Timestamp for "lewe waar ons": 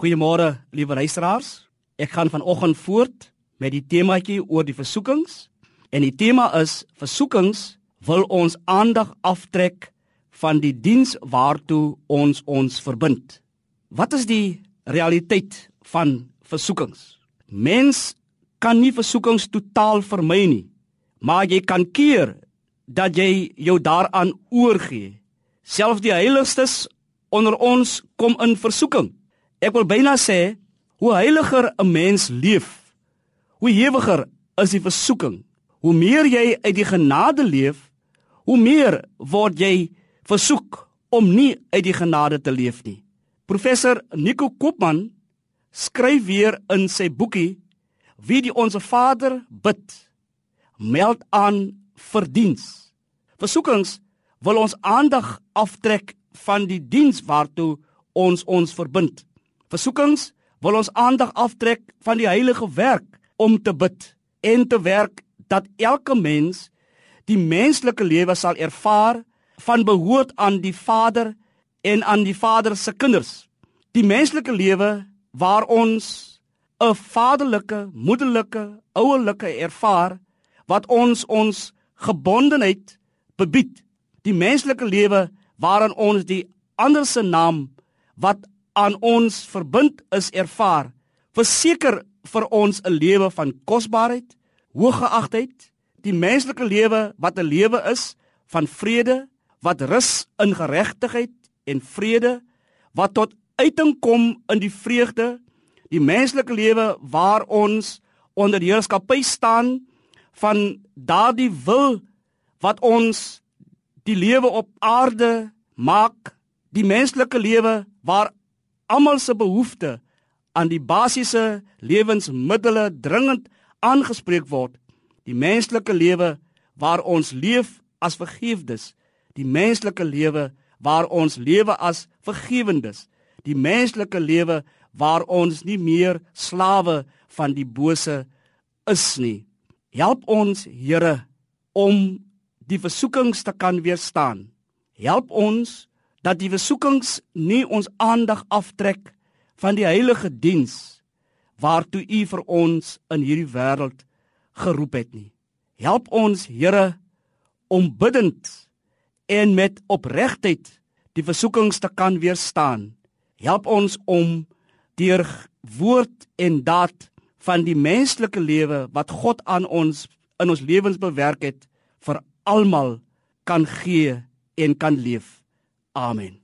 74.52-76.40, 106.52-108.00, 125.94-127.32, 130.04-131.36, 134.20-135.62